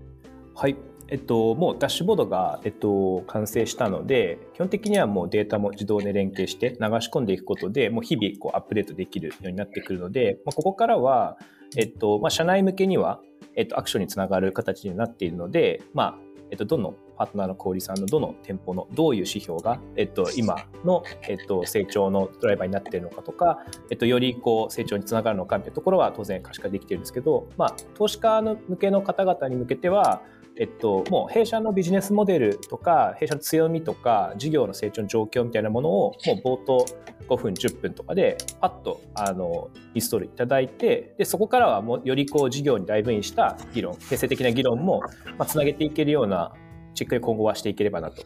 [0.55, 0.75] はい。
[1.09, 11.37] えっと、もうダッシュボードが、えっと、完成したので、基本的にはもうデータも自動で連携して流し込んでいくことで、もう日々こうアップデートできるようになってくるので、まあ、ここからは、
[11.77, 13.21] えっと、まあ、社内向けには、
[13.55, 16.17] えっと、アクションにつながる形になっているので、まあ、
[16.49, 23.59] えっと、どのパートナーの小売さんのどの店舗のどういう指標が、えっと、 今の、えっと、成長のドライバーになっているのかとか、
[23.91, 30.23] えっと、よりこう成長につながるのかみたいなところは当然可視化できているんですけど、まあ、投資家の向けの方々に向けては、
[30.57, 36.85] えっと、もう弊社のビジネスモデルとか弊社の強みとか事業の成長の状況みたいなものをもう冒頭
[37.27, 45.01] 5分10分とかでパッとあのインストールいただいてでそこからはもうよりこう事業にダイブインした議論定性的な議論も、
[45.37, 46.53] まあ、つなげていけるような
[46.93, 48.23] しっかり今後はしていければなと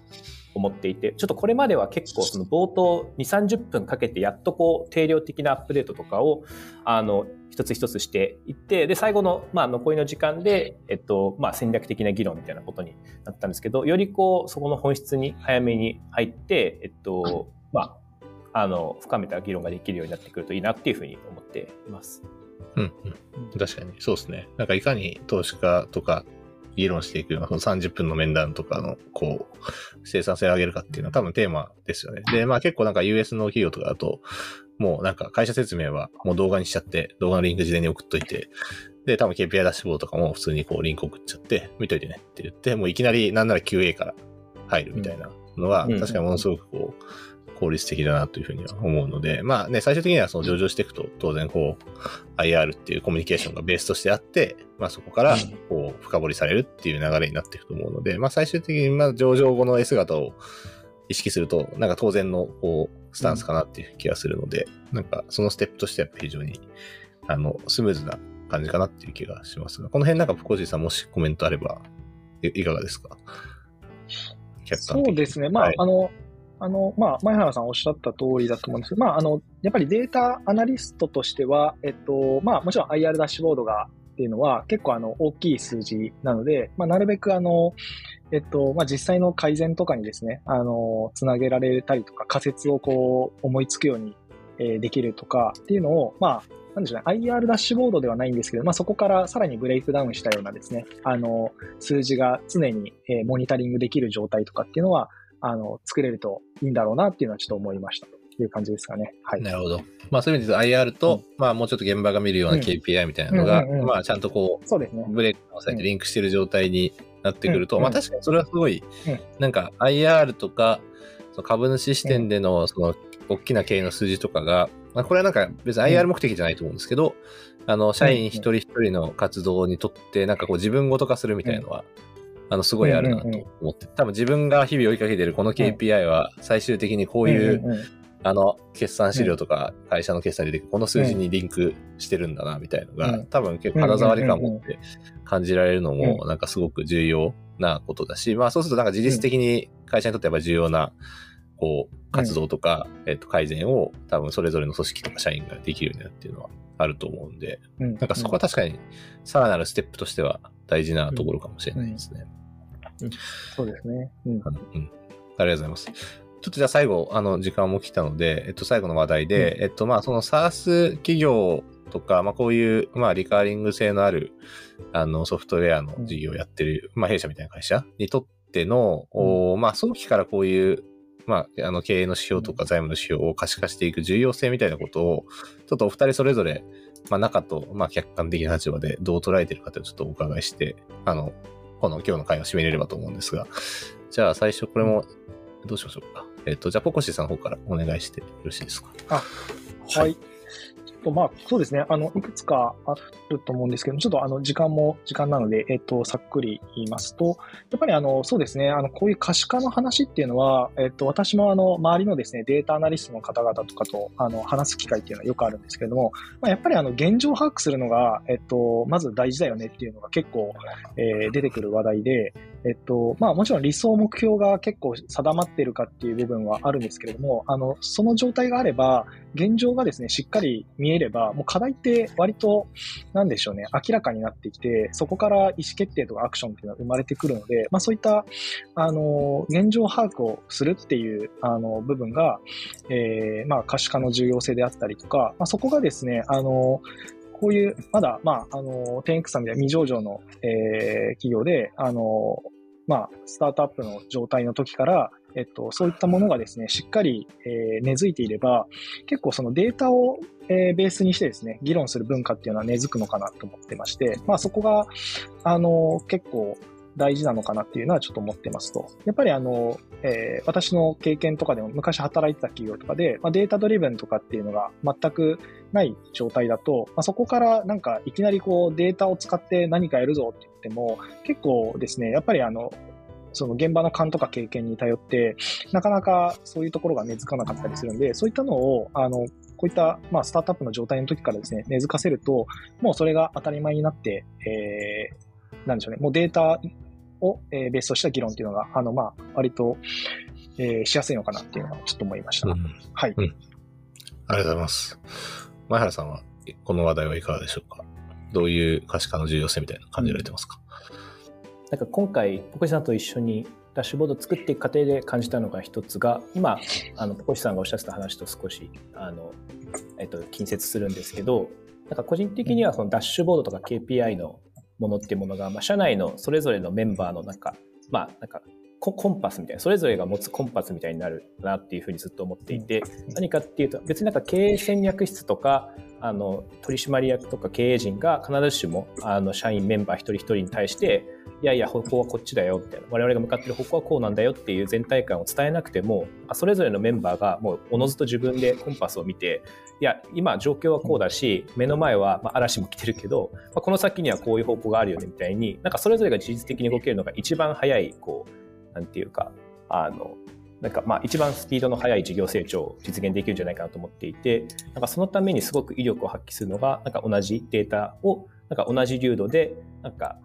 [0.53, 6.43] 思っていて、ちょっとこれまでは結構その冒頭2、30分かけてやっとこう定量的なアップデートとかを、
[6.83, 7.25] あの、
[7.55, 17.97] 一つ一つしていって、で、最後の、まあ、残りの時間で、えっと、まあ、戦略的な議論みたいなことになったんですけど、よりこう、そこの本質に早めに入って、えっと、ま
[18.53, 22.23] あ、あの、深めた議論ができるようになってくるといいなっていうふうに思っています。
[22.75, 22.87] うん、う
[23.55, 23.57] ん。
[23.57, 24.49] 確かに、そうですね。
[24.57, 26.25] なんかいかに投資家とか
[26.75, 29.57] 議論していくような、その30分の面談とかの、こう、
[30.03, 32.21] 生産性を上げるかっていうのは多分テーマですよね。
[32.31, 34.21] で、まあ結構なんか US の企業とかだと、
[34.77, 38.49] もうなんか会社説明はもう動画にしちゃって、動画のリンク事前に送っといて、
[39.05, 44.15] で、多分 KPI ダッシュボードとかも普通にこうリンク送っちゃって、見といてねって言って、もういきなりなんなら QA から
[44.67, 47.03] 入るみたいなのが、確かにものすごくこう、
[47.59, 55.35] 効率的だなというふうには思うので、まあね、最終的にはその上場していくと、当然こう、IR っていうコミュニケーションがベースとしてあって、まあそこから
[55.69, 60.33] こう、深掘りされるっていう流れになっていくと思うので、まあ最終的にまあ上場後の S 型を
[61.09, 66.59] 意識すると、なんか当然のこう、スタンスかなっていう気がするので、なんかそのステップとしてやっぱ非常に、
[67.27, 71.81] あの、スムーズな感じかなっていう気がしますが、この辺なんか、コージーさんもしコメントあれば、
[72.41, 73.17] いかがですか？
[74.75, 75.49] そうですね。
[75.49, 76.11] まあ、はい、あの、
[76.59, 87.73] あの、まあ、前原さんおっしゃった通りだと思うんですけど、まあ、あの、やっぱりデータアナリストとしては、えっと、まあ、もちろん IR ダッシュボードがっていうのは結構あの大きい数字なので、まあ、なるべくあの、
[88.31, 94.15] えっと、まあ、実際の改善とかにですね、あの、つなげられたりとか仮説をこう思いつくように、
[94.57, 96.43] えできるとかっていうのを、まあ、
[96.75, 105.09] なんでしょうね、IR ダッシュボードではないんですけど、まあ、そこからさらにブレイクダウンしたようなですね、あの、数字が常に、えモニタリングできる状態とかっていうのは、
[105.41, 109.13] あの、作れるといいんだろうなっていうのはちょっと思いましたという感じですかね。
[109.23, 109.41] はい。
[109.41, 109.81] なるほど。
[110.11, 115.05] まあそういう意味で IR と、うん、まあもうちょっと現場が見るような KPI みたいなのが、まあちゃんとこう、そうですね。
[115.09, 116.93] ブレイクをされてリンクしてる状態に
[117.23, 118.83] なってくると、まあ確かにそれはすごい、
[119.39, 120.79] なんか IR とか、
[121.43, 122.95] 株主視点でのその
[123.29, 127.15] 大きな経営の数字とかが、まあ、これはなんか別に IR 目的じゃないと思うんですけど、
[127.67, 131.83] あの、社員一人一人の活動にとって、なんかこう自分ごと化するみたいなのは、
[132.49, 133.27] あの、すごいあるなと
[133.61, 137.87] 思って、多分自分が日々追いかけてるこの KPI は、最終的にこういう、
[138.23, 144.79] あの、決算資料とか会社の決算に出てくるこの数字にリンクしてるんだな、みたいのが、多分結構肌触り感を持って
[145.23, 150.91] 感じられるのも、なんかすごく重要なことだし、まあそうするとなんか自律的に会社にとってやっぱ重要な、
[151.57, 158.79] こう、活動とか、えっと、改善を多分それぞれの組織とか社員ができるようになるっていうのはあると思うんで、なんかそこは確かに
[159.23, 162.25] さらなるステップとしては大事なところかもしれないですね。
[163.01, 163.09] うん、
[163.55, 164.11] そうですね。
[164.25, 164.33] うん。
[164.33, 164.41] うん。
[164.41, 165.91] ありがとうございます。
[166.45, 174.31] ちょっとじゃあ最後、あの、時間も来たので、えっと、最後の話題で、うん、えっと、まあ、その SARS 企業とか、まあ、こういう、まあ、リカーリング性のある、
[174.93, 180.83] あの、ソフトウェアの事業をやってる、まあ、弊社みたいな会社にとっての、おまあ、早期からこういう、
[181.27, 185.25] まあ、あの、経営の指標とか財務の指標を可視化していく重要性みたいなことを、
[185.67, 186.63] ちょっとお二人それぞれ、
[187.09, 191.33] まあ、中と、まあ、客観的な立場でどう捉えてるかとちょっとお伺いして、あの、
[191.81, 193.47] この今日の会を締めれればと思うんですが、
[194.11, 195.05] じゃあ最初これも、
[195.65, 196.25] どうしましょうか。
[196.45, 198.93] えっ、ー、と、じゃあポコシーさんの方からお願いしてよろしいですか。
[199.09, 199.23] あ、
[199.99, 200.15] はい。
[201.05, 201.85] と、まあ、そうですね。
[201.87, 202.95] あの、いくつかあ
[203.29, 207.37] ると思うんですけどちょっとあの、時間も時間なので、えっと、さっくり言いますと、
[207.71, 208.69] やっぱりあの、そうですね。
[208.69, 220.53] あの、こういう可視化の話っていうのは、えっと、私もあの、周りのですね、データアナリストの方々とかと、あの、話す機会っていうのはよくあるんですけれども、まあ、やっぱりあの、現状を把握するのが、えっと、まず大事だよねっていうのが結構、
[220.97, 222.33] えー、出てくる話題で、
[222.67, 232.67] えっと、まあもちろん理想目標が結構定まっているかっていう部分はあるんですけれども、あの、その状態があれば、現状がですね、しっかり見えれば、もう課題って割と、
[233.13, 238.25] なんでしょうね、明らかになってきて、そこから意思決定とかアクションっていうのは生まれてくるので、まあそういった、
[238.73, 242.39] あの、現状把握をするっていう、あの、部分が、
[242.89, 246.81] えー、まあ可視化の重要性であったりとか、まあそこがですね、あの、
[247.39, 252.41] こういう、まだ、まあ、あの、10X さんみたいな未上場の、えー、企業で、あの、
[252.87, 258.67] まあ、スタートアップの状態の時から、えっと、そういったものがですね、しっかり、えー、根付いていれば、
[259.05, 264.87] 結構そのデータを、えー、ベースにしてですね、議論する文化っていうのは根付くのかなと思ってまして、まあそこが、
[265.43, 266.57] あの、結構
[266.97, 268.87] 大事なのかなっていうのはちょっと思ってますと。
[269.05, 275.39] やっぱりあの、えー、私の経験とかでも昔働いてた企業とかで、まあ、データドリブンとかっていうのが全く
[275.73, 282.71] ない状態だと、まあ、そこからなんかいきなりこうデータを使って何かやるぞって言っても、結構ですね、やっぱりあの、
[283.35, 285.35] その現場の勘とか経験に頼って、
[285.71, 289.27] なかなかそういうところが根付かなかったりするんで、そういったのを、あの、こ
[289.63, 292.47] ういった、まあ、スタートアップの状態の時からですね、根付かせると、
[292.81, 296.61] もうそれが当たり前になって、えー、なんでしょうね、もうデータ
[297.25, 299.77] を、えーベースとした議論っていうのが、あの、まあ、割と、
[300.57, 302.49] えーしやすいのかなっていうのはちょっと思いました。
[302.49, 303.15] うんはい。
[303.17, 304.99] ありがとうございます。
[305.69, 306.21] 前原さんは、
[306.63, 307.83] この話題はいかがでしょうか？
[308.33, 310.59] どういう可視化の重要性みたいな感じられてますか、
[311.71, 316.59] なんか今回、ポコシさんと一緒にダッシュボードを作っていく過程で感じたのが一つが、今、
[316.97, 319.31] あのポコシさんがおっしゃってた話と少しあの、
[319.99, 321.49] えっと、近接するんですけど、
[321.89, 324.39] なんか個人的にはそのダッシュボードとか KPI の
[324.79, 327.55] ものっていうものが、まあ、社内のそれぞれのメンバーのなんか、
[327.91, 328.41] まあ、なんか
[328.79, 332.83] ココンパスみたいな、それぞれが持つコンパスみたいになるなっていうふうにずっと思っていて、
[333.15, 335.71] 何かっていうと、別になんか経営戦略室とか、
[336.07, 341.03] あの取締役とか経営陣が必ずしもあの社員メンバー一人一人に対して
[341.41, 342.87] いやいや方向はこっちだよみたいな。
[342.89, 349.41] 我々が向かってる方向はこうなんだよっていう全体感を伝えなくてもそれぞれのメンバーがもうおのずと自分でコンパスを見て
[349.81, 358.25] いや今状況はこうだし目の前はま嵐も来てるけど、まあ、この先にはこういう方向があるよねみたいになんかそれぞれが自律的に動けるのが一番早いこ
[358.71, 359.31] うなんていうか
[359.67, 360.15] あの
[360.61, 370.17] なんかまあ一番スピードの速い事業成長を実現できるんじゃないかなと思っていて、なんかそのためにすごく威力を発揮するのが、なんか同じデータを、なんか同じ流度で、なんか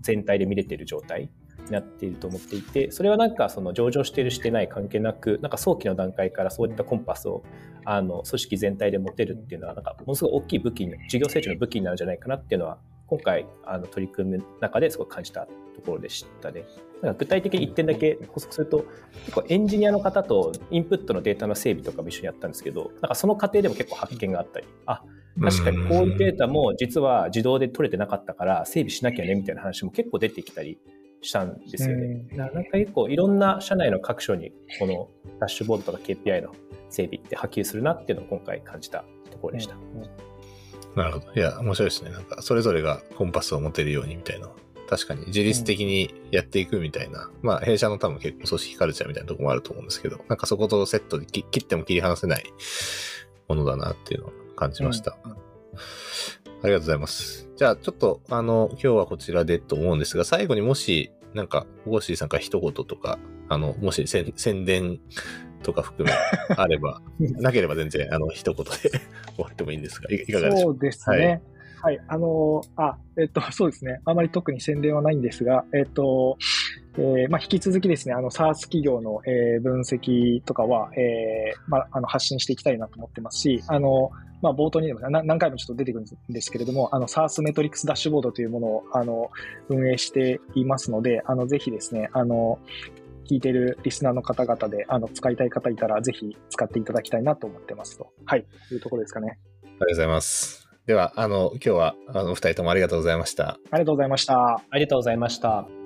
[0.00, 1.30] 全体で見れている状態
[1.66, 7.44] になっていると思っていて、それはなんかその上場してるしてない関係なく、なんか早期の段階からそういったコンパスを
[7.84, 16.64] あの組織全体で持てるっていうのは、なんかものすごい大きい武器に、事業成長の武器になるんじゃないかなっていうのは、今回あの取り組む中ですごく感じたところでしたね。
[17.02, 18.84] なんか具体的に1点だけ補足すると、
[19.24, 25.02] 結構エンジニアの方とインプットのデータの整備とかも一緒にやったんですけど、なんかその過程でも結構発見があったり、あ、
[25.40, 30.78] 確かにこういうデータも実は自動で取れてなかったから整備しなきゃねみたいな話も結構出てきたり
[31.22, 32.26] したんですよね。
[32.30, 36.52] うんななんか結構いろんな社内の各所にこのダッシュボードとか KPI の
[36.90, 39.76] 整備って波及するなっていうのを今回感じたところでした。
[40.94, 41.32] なるほど。
[41.34, 42.10] いや、面白いですね。
[42.10, 44.48] なんか、それぞれがコンパスを持てるようにみたいな。
[44.88, 47.30] 確かに、自律的にやっていくみたいな。
[47.42, 52.44] まあ、弊社の多分結構組織カルチャーみたいなところもあると思うんですけど、なんかそことセットでき切っても切り離せない
[53.48, 55.16] ものだなっていうのを感じました。
[55.24, 55.48] うん
[56.60, 57.48] ありがとうございます。
[57.56, 63.18] じゃあ、ちょっと、あの、今日はこちらでと思うんですが、最後にもし、なんか、ゴーシーさんから一言とか、
[63.48, 64.98] あの、もし宣宣伝
[65.62, 66.14] とか含め
[66.56, 68.70] あれば、なければ全然、あの、一言で
[69.36, 70.72] 終わってもいいんですが、いいかがでしょう？
[70.74, 71.42] そうですね。
[71.80, 72.00] はい。
[72.08, 74.00] あのーあ、えっと、 そうですね。
[74.04, 76.36] あまり特に宣伝はないんですが、えっと、
[76.96, 84.10] えーまあ、引き続きですね、あの、SARS 企業の、えー分析とかは、えーまあ、あの、発信していきたいなと思ってますし、あの、
[84.42, 89.30] まあ、冒頭にでもな何回もちょっと出てくるんですけれども、あの、SARS メトリックスダッシュボードというものを、あの、
[89.68, 92.58] 運営していますので、あの、ぜひですね、あの、
[93.28, 98.12] 聞いてるリスナーの方々で、あの、使いたい方いたら、ぜひ使っていただきたいなと思ってますと。
[98.24, 98.46] はい。
[98.68, 99.38] というところですかね。
[99.62, 100.68] ありがとうございます。
[100.86, 103.58] では、あの、今日は、あの、お二人ともありがとうございました。
[103.70, 104.62] ありがとうございました。
[104.70, 105.77] ありがとうございました。